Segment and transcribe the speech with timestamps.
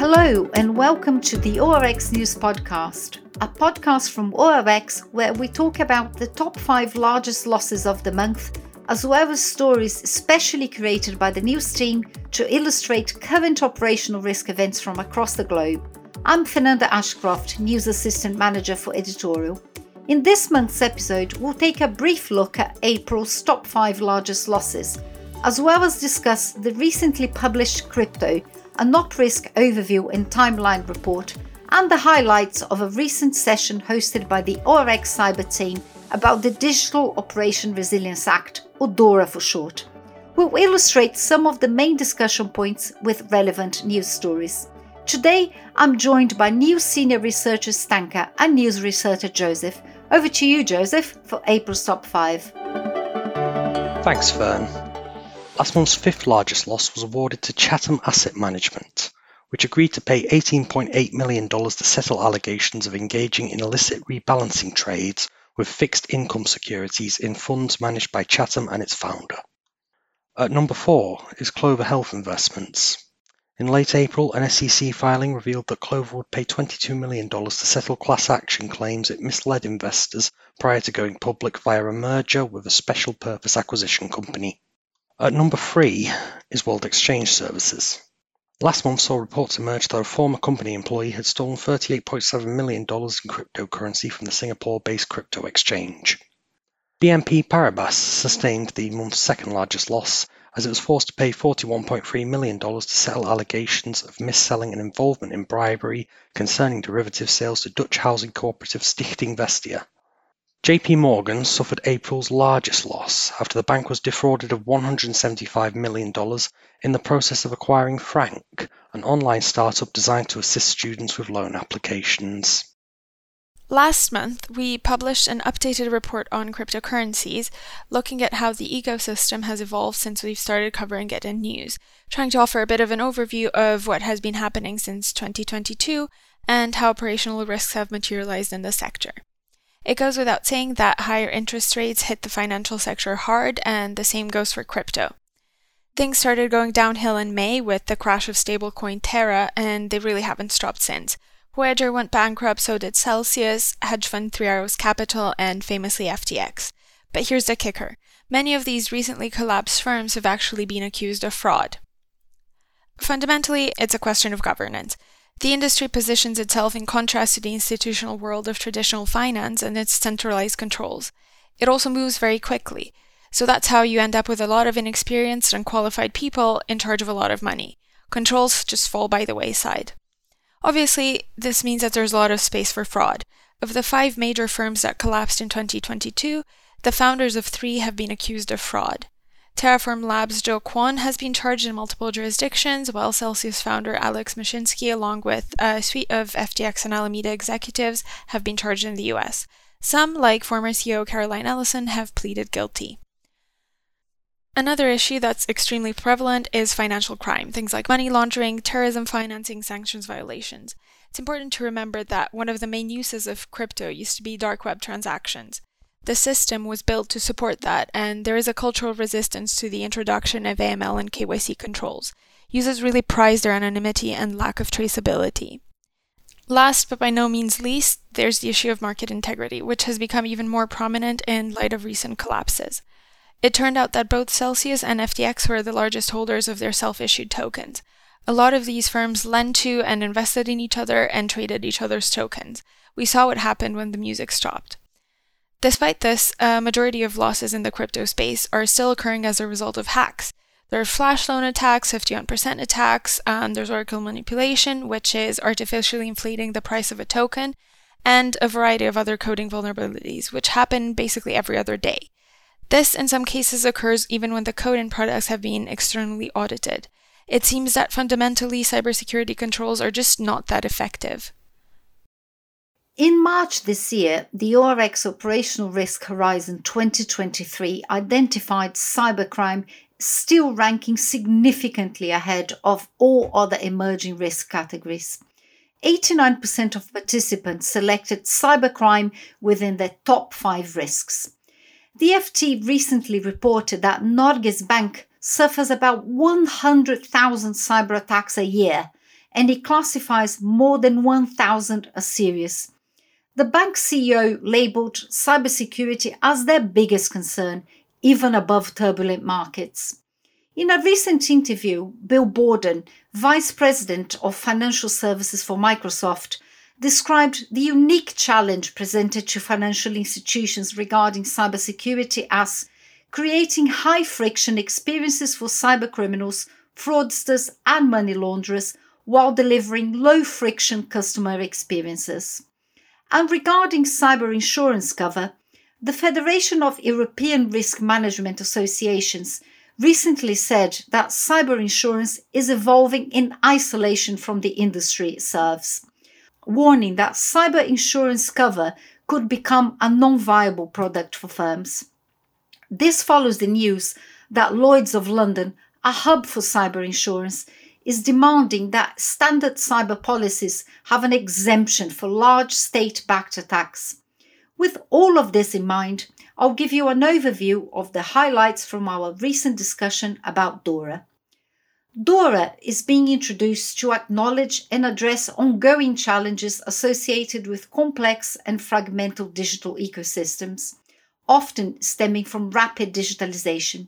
[0.00, 5.80] Hello, and welcome to the ORX News Podcast, a podcast from ORX where we talk
[5.80, 11.18] about the top five largest losses of the month, as well as stories specially created
[11.18, 15.82] by the news team to illustrate current operational risk events from across the globe.
[16.24, 19.60] I'm Fernanda Ashcroft, News Assistant Manager for Editorial.
[20.06, 25.02] In this month's episode, we'll take a brief look at April's top five largest losses,
[25.42, 28.40] as well as discuss the recently published crypto
[28.78, 31.34] an op risk overview and timeline report,
[31.70, 36.50] and the highlights of a recent session hosted by the ORX Cyber team about the
[36.50, 39.86] Digital Operation Resilience Act, or DORA for short.
[40.36, 44.68] We'll illustrate some of the main discussion points with relevant news stories.
[45.04, 49.82] Today, I'm joined by new senior researcher Stanka and news researcher Joseph.
[50.10, 52.52] Over to you, Joseph, for April's top 5.
[54.04, 54.87] Thanks, Fern.
[55.58, 59.10] Last month's fifth largest loss was awarded to Chatham Asset Management,
[59.48, 65.28] which agreed to pay $18.8 million to settle allegations of engaging in illicit rebalancing trades
[65.56, 69.42] with fixed income securities in funds managed by Chatham and its founder.
[70.36, 73.04] At number four is Clover Health Investments.
[73.58, 77.96] In late April, an SEC filing revealed that Clover would pay $22 million to settle
[77.96, 82.70] class action claims it misled investors prior to going public via a merger with a
[82.70, 84.60] special purpose acquisition company.
[85.20, 86.12] At number three
[86.48, 88.00] is World Exchange Services.
[88.60, 92.86] Last month saw reports emerge that a former company employee had stolen $38.7 million in
[92.86, 96.20] cryptocurrency from the Singapore based crypto exchange.
[97.02, 102.24] BNP Paribas sustained the month's second largest loss as it was forced to pay $41.3
[102.28, 107.96] million to settle allegations of mis-selling and involvement in bribery concerning derivative sales to Dutch
[107.98, 109.84] housing cooperative Stichting Vestia.
[110.64, 116.12] JP Morgan suffered April's largest loss after the bank was defrauded of $175 million
[116.82, 121.54] in the process of acquiring Frank, an online startup designed to assist students with loan
[121.54, 122.64] applications.
[123.70, 127.50] Last month, we published an updated report on cryptocurrencies,
[127.90, 131.78] looking at how the ecosystem has evolved since we've started covering it in news,
[132.10, 136.08] trying to offer a bit of an overview of what has been happening since 2022
[136.46, 139.12] and how operational risks have materialized in the sector.
[139.84, 144.04] It goes without saying that higher interest rates hit the financial sector hard, and the
[144.04, 145.14] same goes for crypto.
[145.96, 150.22] Things started going downhill in May with the crash of stablecoin Terra, and they really
[150.22, 151.16] haven't stopped since.
[151.54, 156.70] Voyager went bankrupt, so did Celsius, hedge fund Three Arrows Capital, and famously FTX.
[157.12, 157.96] But here's the kicker
[158.30, 161.78] many of these recently collapsed firms have actually been accused of fraud.
[162.98, 164.96] Fundamentally, it's a question of governance.
[165.40, 169.92] The industry positions itself in contrast to the institutional world of traditional finance and its
[169.92, 171.12] centralized controls.
[171.58, 172.92] It also moves very quickly.
[173.30, 177.02] So that's how you end up with a lot of inexperienced, unqualified people in charge
[177.02, 177.78] of a lot of money.
[178.10, 179.92] Controls just fall by the wayside.
[180.64, 183.24] Obviously, this means that there's a lot of space for fraud.
[183.62, 186.42] Of the five major firms that collapsed in 2022,
[186.82, 189.06] the founders of three have been accused of fraud.
[189.58, 194.92] Terraform Labs' Do Kwon has been charged in multiple jurisdictions, while Celsius founder Alex Mashinsky,
[194.92, 199.48] along with a suite of FTX and Alameda executives, have been charged in the US.
[199.80, 203.00] Some, like former CEO Caroline Ellison, have pleaded guilty.
[204.56, 210.06] Another issue that's extremely prevalent is financial crime, things like money laundering, terrorism financing, sanctions
[210.06, 210.76] violations.
[211.10, 214.36] It's important to remember that one of the main uses of crypto used to be
[214.36, 215.62] dark web transactions.
[216.08, 219.84] The system was built to support that, and there is a cultural resistance to the
[219.84, 222.14] introduction of AML and KYC controls.
[222.48, 225.60] Users really prize their anonymity and lack of traceability.
[226.48, 230.24] Last but by no means least, there's the issue of market integrity, which has become
[230.24, 232.80] even more prominent in light of recent collapses.
[233.42, 237.02] It turned out that both Celsius and FTX were the largest holders of their self
[237.02, 237.82] issued tokens.
[238.26, 241.82] A lot of these firms lent to and invested in each other and traded each
[241.82, 242.62] other's tokens.
[242.96, 244.78] We saw what happened when the music stopped.
[245.60, 249.46] Despite this, a majority of losses in the crypto space are still occurring as a
[249.46, 250.32] result of hacks.
[250.70, 256.52] There are flash loan attacks, 51% attacks, um, there's Oracle manipulation, which is artificially inflating
[256.52, 257.54] the price of a token,
[258.04, 262.10] and a variety of other coding vulnerabilities, which happen basically every other day.
[262.68, 266.88] This, in some cases, occurs even when the code and products have been externally audited.
[267.26, 271.32] It seems that fundamentally cybersecurity controls are just not that effective.
[272.98, 279.66] In March this year, the ORX Operational Risk Horizon 2023 identified cybercrime
[280.00, 285.22] still ranking significantly ahead of all other emerging risk categories.
[285.84, 291.36] 89% of participants selected cybercrime within their top five risks.
[291.96, 298.90] The FT recently reported that Norges Bank suffers about 100,000 cyber attacks a year
[299.30, 302.72] and it classifies more than 1,000 as serious.
[303.38, 307.62] The bank CEO labeled cybersecurity as their biggest concern,
[308.02, 310.00] even above turbulent markets.
[310.56, 312.82] In a recent interview, Bill Borden,
[313.14, 316.38] Vice President of Financial Services for Microsoft,
[316.80, 322.68] described the unique challenge presented to financial institutions regarding cybersecurity as
[323.12, 331.38] creating high friction experiences for cybercriminals, fraudsters, and money launderers while delivering low friction customer
[331.38, 332.42] experiences.
[333.10, 335.32] And regarding cyber insurance cover,
[335.80, 339.40] the Federation of European Risk Management Associations
[339.78, 345.86] recently said that cyber insurance is evolving in isolation from the industry it serves,
[346.46, 348.74] warning that cyber insurance cover
[349.06, 351.86] could become a non viable product for firms.
[352.70, 353.94] This follows the news
[354.30, 357.46] that Lloyds of London, a hub for cyber insurance,
[357.88, 364.02] is demanding that standard cyber policies have an exemption for large state backed attacks.
[364.58, 366.06] With all of this in mind,
[366.36, 371.06] I'll give you an overview of the highlights from our recent discussion about DORA.
[371.98, 379.32] DORA is being introduced to acknowledge and address ongoing challenges associated with complex and fragmented
[379.32, 380.74] digital ecosystems,
[381.26, 383.86] often stemming from rapid digitalization.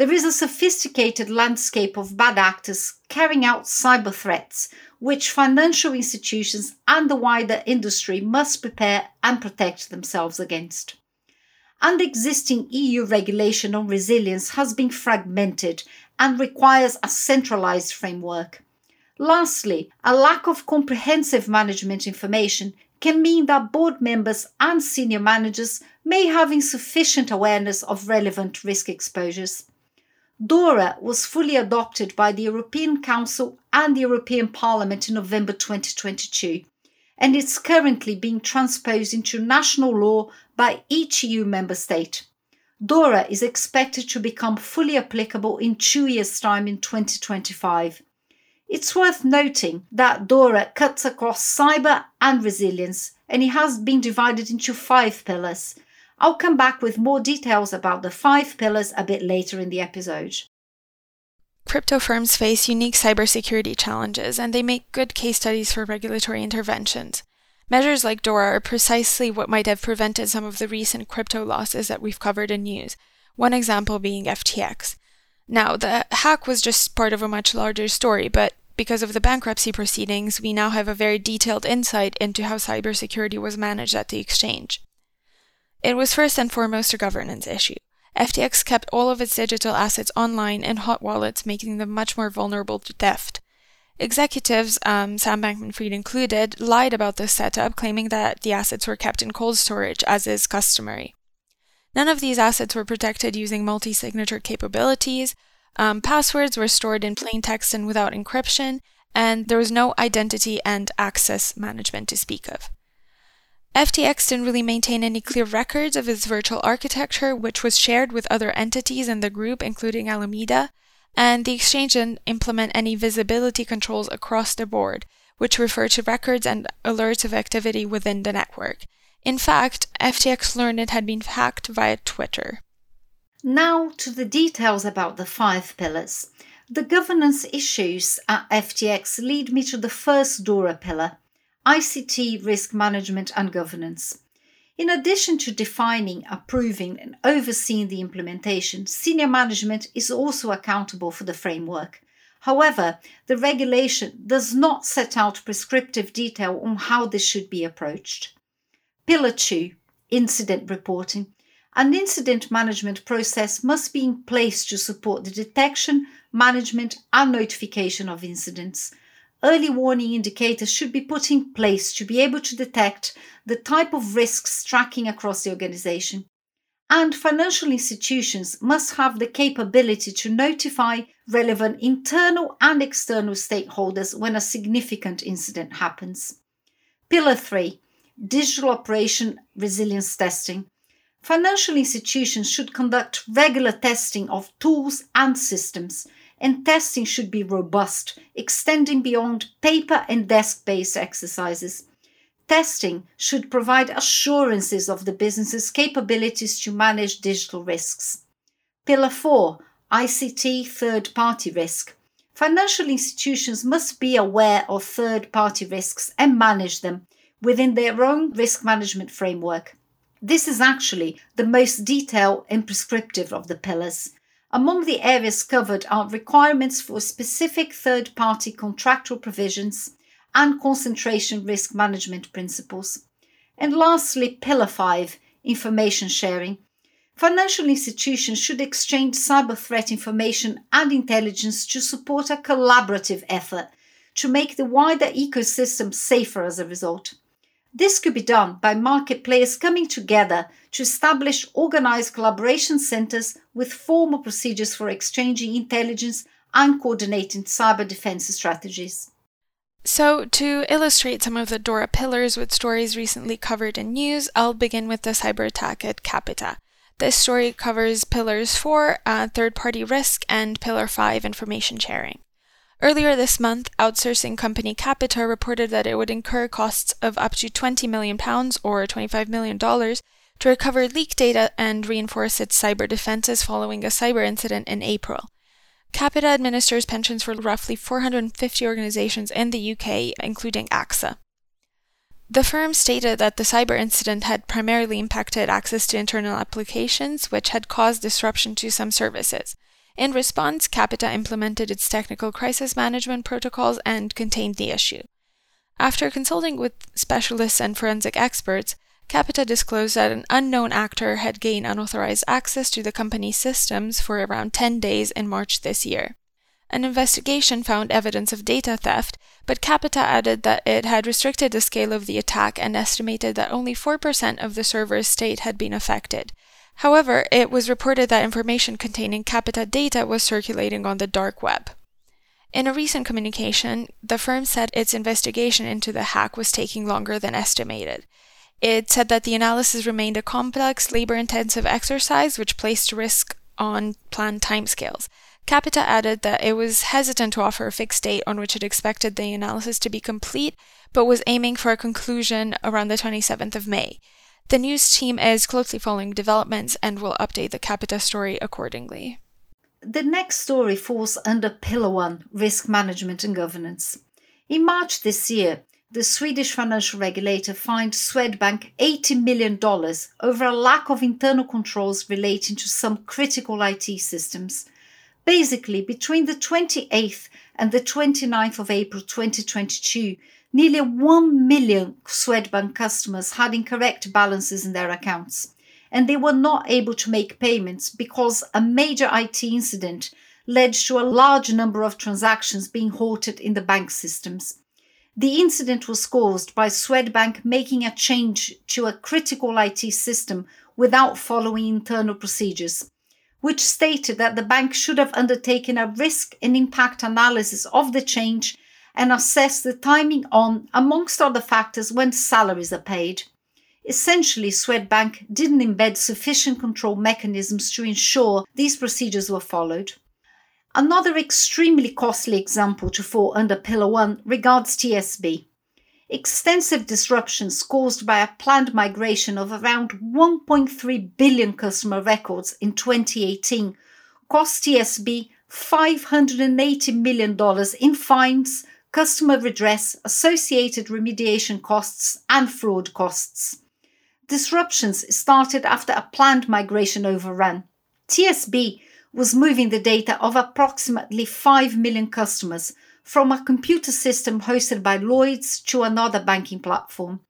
[0.00, 6.76] There is a sophisticated landscape of bad actors carrying out cyber threats, which financial institutions
[6.88, 10.94] and the wider industry must prepare and protect themselves against.
[11.82, 15.82] And existing EU regulation on resilience has been fragmented
[16.18, 18.64] and requires a centralized framework.
[19.18, 25.82] Lastly, a lack of comprehensive management information can mean that board members and senior managers
[26.06, 29.64] may have insufficient awareness of relevant risk exposures.
[30.44, 36.64] DORA was fully adopted by the European Council and the European Parliament in November 2022,
[37.18, 42.26] and it's currently being transposed into national law by each EU member state.
[42.82, 48.00] DORA is expected to become fully applicable in two years' time in 2025.
[48.66, 54.48] It's worth noting that DORA cuts across cyber and resilience, and it has been divided
[54.48, 55.74] into five pillars
[56.20, 59.80] I'll come back with more details about the five pillars a bit later in the
[59.80, 60.36] episode.
[61.64, 67.22] Crypto firms face unique cybersecurity challenges, and they make good case studies for regulatory interventions.
[67.70, 71.88] Measures like DORA are precisely what might have prevented some of the recent crypto losses
[71.88, 72.96] that we've covered in news,
[73.36, 74.96] one example being FTX.
[75.46, 79.20] Now, the hack was just part of a much larger story, but because of the
[79.20, 84.08] bankruptcy proceedings, we now have a very detailed insight into how cybersecurity was managed at
[84.08, 84.82] the exchange.
[85.82, 87.76] It was first and foremost a governance issue.
[88.16, 92.28] FTX kept all of its digital assets online in hot wallets, making them much more
[92.28, 93.40] vulnerable to theft.
[93.98, 98.96] Executives, um, Sam Bankman Fried included, lied about this setup, claiming that the assets were
[98.96, 101.14] kept in cold storage, as is customary.
[101.94, 105.34] None of these assets were protected using multi signature capabilities,
[105.76, 108.80] um, passwords were stored in plain text and without encryption,
[109.14, 112.70] and there was no identity and access management to speak of.
[113.74, 118.26] FTX didn't really maintain any clear records of its virtual architecture, which was shared with
[118.30, 120.70] other entities in the group, including Alameda,
[121.16, 125.06] and the exchange didn't implement any visibility controls across the board,
[125.38, 128.84] which refer to records and alerts of activity within the network.
[129.22, 132.62] In fact, FTX learned it had been hacked via Twitter.
[133.42, 136.28] Now to the details about the five pillars.
[136.68, 141.18] The governance issues at FTX lead me to the first DORA pillar,
[141.66, 144.20] ICT risk management and governance.
[144.78, 151.24] In addition to defining, approving, and overseeing the implementation, senior management is also accountable for
[151.24, 152.00] the framework.
[152.40, 158.32] However, the regulation does not set out prescriptive detail on how this should be approached.
[159.06, 159.72] Pillar 2
[160.08, 161.26] Incident Reporting.
[161.76, 168.08] An incident management process must be in place to support the detection, management, and notification
[168.08, 168.94] of incidents
[169.42, 173.16] early warning indicators should be put in place to be able to detect
[173.46, 176.24] the type of risks tracking across the organization.
[176.88, 184.34] And financial institutions must have the capability to notify relevant internal and external stakeholders when
[184.34, 186.40] a significant incident happens.
[187.08, 187.80] Pillar 3
[188.26, 190.66] Digital Operation Resilience Testing.
[191.22, 196.06] Financial institutions should conduct regular testing of tools and systems
[196.40, 201.84] and testing should be robust, extending beyond paper and desk based exercises.
[202.48, 208.24] Testing should provide assurances of the business's capabilities to manage digital risks.
[208.86, 209.58] Pillar 4
[209.92, 211.94] ICT third party risk.
[212.32, 217.06] financial institutions must be aware of third party risks and manage them
[217.42, 219.76] within their own risk management framework.
[220.22, 224.10] This is actually the most detailed and prescriptive of the pillars.
[224.52, 229.92] Among the areas covered are requirements for specific third party contractual provisions
[230.34, 233.04] and concentration risk management principles.
[233.56, 236.58] And lastly, Pillar 5 information sharing.
[237.14, 243.68] Financial institutions should exchange cyber threat information and intelligence to support a collaborative effort
[244.16, 247.14] to make the wider ecosystem safer as a result.
[247.72, 253.72] This could be done by market players coming together to establish organized collaboration centers with
[253.72, 259.10] formal procedures for exchanging intelligence and coordinating cyber defense strategies.
[259.84, 264.52] So, to illustrate some of the DORA pillars with stories recently covered in news, I'll
[264.52, 266.58] begin with the cyber attack at Capita.
[266.98, 272.18] This story covers pillars 4, uh, third party risk, and pillar 5, information sharing.
[272.82, 277.48] Earlier this month, outsourcing company Capita reported that it would incur costs of up to
[277.48, 278.16] £20 million
[278.62, 279.58] or $25 million
[280.40, 285.28] to recover leak data and reinforce its cyber defenses following a cyber incident in April.
[285.92, 291.16] Capita administers pensions for roughly 450 organizations in the UK, including AXA.
[292.32, 297.48] The firm stated that the cyber incident had primarily impacted access to internal applications, which
[297.48, 299.56] had caused disruption to some services.
[299.96, 305.02] In response, Capita implemented its technical crisis management protocols and contained the issue.
[305.80, 308.76] After consulting with specialists and forensic experts,
[309.10, 314.20] Capita disclosed that an unknown actor had gained unauthorized access to the company's systems for
[314.20, 316.14] around 10 days in March this year.
[316.70, 321.60] An investigation found evidence of data theft, but Capita added that it had restricted the
[321.60, 325.72] scale of the attack and estimated that only 4% of the server estate had been
[325.72, 326.32] affected.
[326.76, 331.70] However, it was reported that information containing Capita data was circulating on the dark web.
[332.52, 337.18] In a recent communication, the firm said its investigation into the hack was taking longer
[337.18, 338.06] than estimated.
[338.60, 343.94] It said that the analysis remained a complex, labor intensive exercise which placed risk on
[344.10, 345.08] planned timescales.
[345.46, 349.16] Capita added that it was hesitant to offer a fixed date on which it expected
[349.16, 350.54] the analysis to be complete,
[350.92, 353.98] but was aiming for a conclusion around the 27th of May.
[354.48, 359.20] The news team is closely following developments and will update the Capita story accordingly.
[359.80, 363.98] The next story falls under Pillar 1 Risk Management and Governance.
[364.48, 369.58] In March this year, the Swedish financial regulator fined Swedbank $80 million
[370.20, 374.66] over a lack of internal controls relating to some critical IT systems.
[375.24, 380.16] Basically, between the 28th and the 29th of April 2022,
[380.52, 385.54] nearly 1 million Swedbank customers had incorrect balances in their accounts,
[385.90, 390.12] and they were not able to make payments because a major IT incident
[390.46, 394.60] led to a large number of transactions being halted in the bank systems.
[395.16, 401.18] The incident was caused by Swedbank making a change to a critical IT system without
[401.18, 402.88] following internal procedures,
[403.40, 408.02] which stated that the bank should have undertaken a risk and impact analysis of the
[408.02, 408.56] change
[408.94, 413.24] and assessed the timing on, amongst other factors, when salaries are paid.
[413.84, 419.92] Essentially, Swedbank didn't embed sufficient control mechanisms to ensure these procedures were followed.
[420.74, 425.46] Another extremely costly example to fall under Pillar 1 regards TSB.
[426.08, 433.76] Extensive disruptions caused by a planned migration of around 1.3 billion customer records in 2018
[434.28, 437.36] cost TSB $580 million
[437.80, 443.62] in fines, customer redress, associated remediation costs, and fraud costs.
[444.28, 447.64] Disruptions started after a planned migration overran.
[448.06, 448.80] TSB
[449.12, 454.96] was moving the data of approximately 5 million customers from a computer system hosted by
[454.96, 457.20] Lloyds to another banking platform.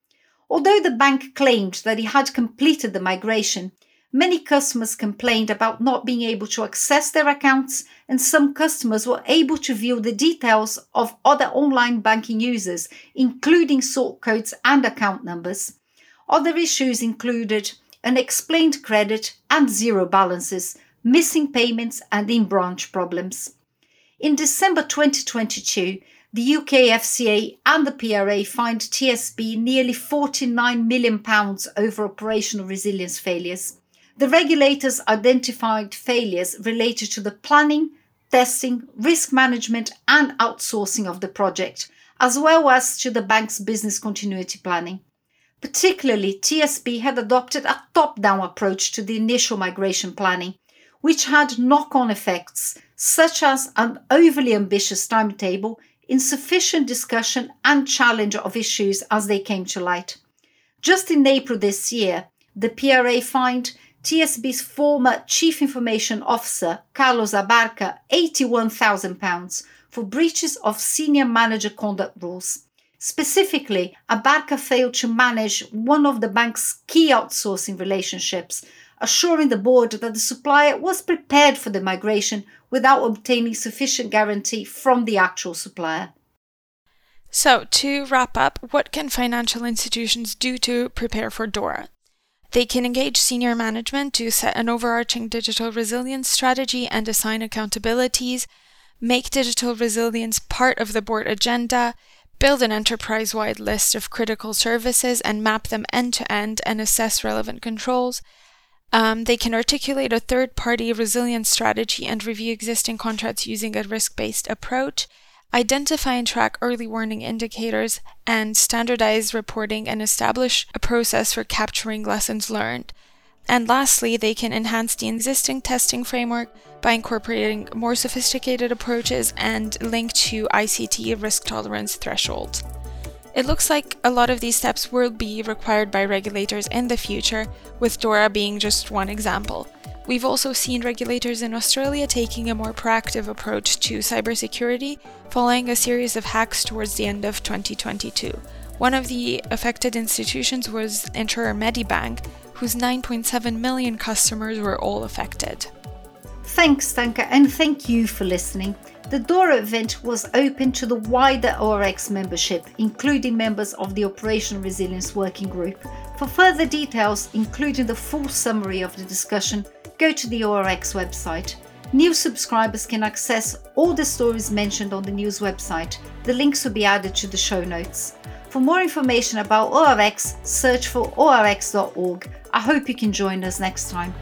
[0.49, 3.71] Although the bank claimed that it had completed the migration,
[4.11, 9.23] many customers complained about not being able to access their accounts, and some customers were
[9.25, 15.23] able to view the details of other online banking users, including sort codes and account
[15.23, 15.73] numbers.
[16.29, 17.71] Other issues included
[18.03, 23.55] unexplained credit and zero balances, missing payments, and in branch problems.
[24.19, 25.99] In December 2022,
[26.33, 31.21] the UK FCA and the PRA fined TSB nearly £49 million
[31.75, 33.77] over operational resilience failures.
[34.17, 37.91] The regulators identified failures related to the planning,
[38.31, 41.89] testing, risk management, and outsourcing of the project,
[42.19, 45.01] as well as to the bank's business continuity planning.
[45.59, 50.55] Particularly, TSB had adopted a top down approach to the initial migration planning,
[51.01, 58.35] which had knock on effects, such as an overly ambitious timetable, insufficient discussion, and challenge
[58.35, 60.17] of issues as they came to light.
[60.81, 67.99] Just in April this year, the PRA fined TSB's former Chief Information Officer, Carlos Abarca,
[68.11, 72.65] £81,000 for breaches of senior manager conduct rules.
[72.97, 78.65] Specifically, Abarca failed to manage one of the bank's key outsourcing relationships,
[79.01, 84.63] assuring the board that the supplier was prepared for the migration without obtaining sufficient guarantee
[84.63, 86.13] from the actual supplier.
[87.29, 91.87] So, to wrap up, what can financial institutions do to prepare for DORA?
[92.51, 98.45] They can engage senior management to set an overarching digital resilience strategy and assign accountabilities,
[98.99, 101.95] make digital resilience part of the board agenda,
[102.39, 106.81] build an enterprise wide list of critical services and map them end to end and
[106.81, 108.21] assess relevant controls.
[108.93, 113.83] Um, they can articulate a third party resilience strategy and review existing contracts using a
[113.83, 115.07] risk based approach
[115.53, 122.03] identify and track early warning indicators, and standardize reporting and establish a process for capturing
[122.03, 122.93] lessons learned.
[123.47, 126.49] And lastly, they can enhance the existing testing framework
[126.81, 132.63] by incorporating more sophisticated approaches and link to ICT risk tolerance thresholds.
[133.33, 136.97] It looks like a lot of these steps will be required by regulators in the
[136.97, 137.47] future,
[137.79, 139.67] with DORA being just one example.
[140.05, 145.75] We've also seen regulators in Australia taking a more proactive approach to cybersecurity following a
[145.75, 148.37] series of hacks towards the end of 2022.
[148.79, 155.67] One of the affected institutions was insurer Medibank, whose 9.7 million customers were all affected.
[156.53, 158.75] Thanks, Stanka, and thank you for listening.
[159.09, 164.61] The DORA event was open to the wider ORX membership, including members of the Operational
[164.61, 165.81] Resilience Working Group.
[166.17, 169.65] For further details, including the full summary of the discussion,
[169.97, 171.55] go to the ORX website.
[171.93, 175.97] New subscribers can access all the stories mentioned on the news website.
[176.25, 178.17] The links will be added to the show notes.
[178.49, 182.29] For more information about ORX, search for orx.org.
[182.51, 184.13] I hope you can join us next time.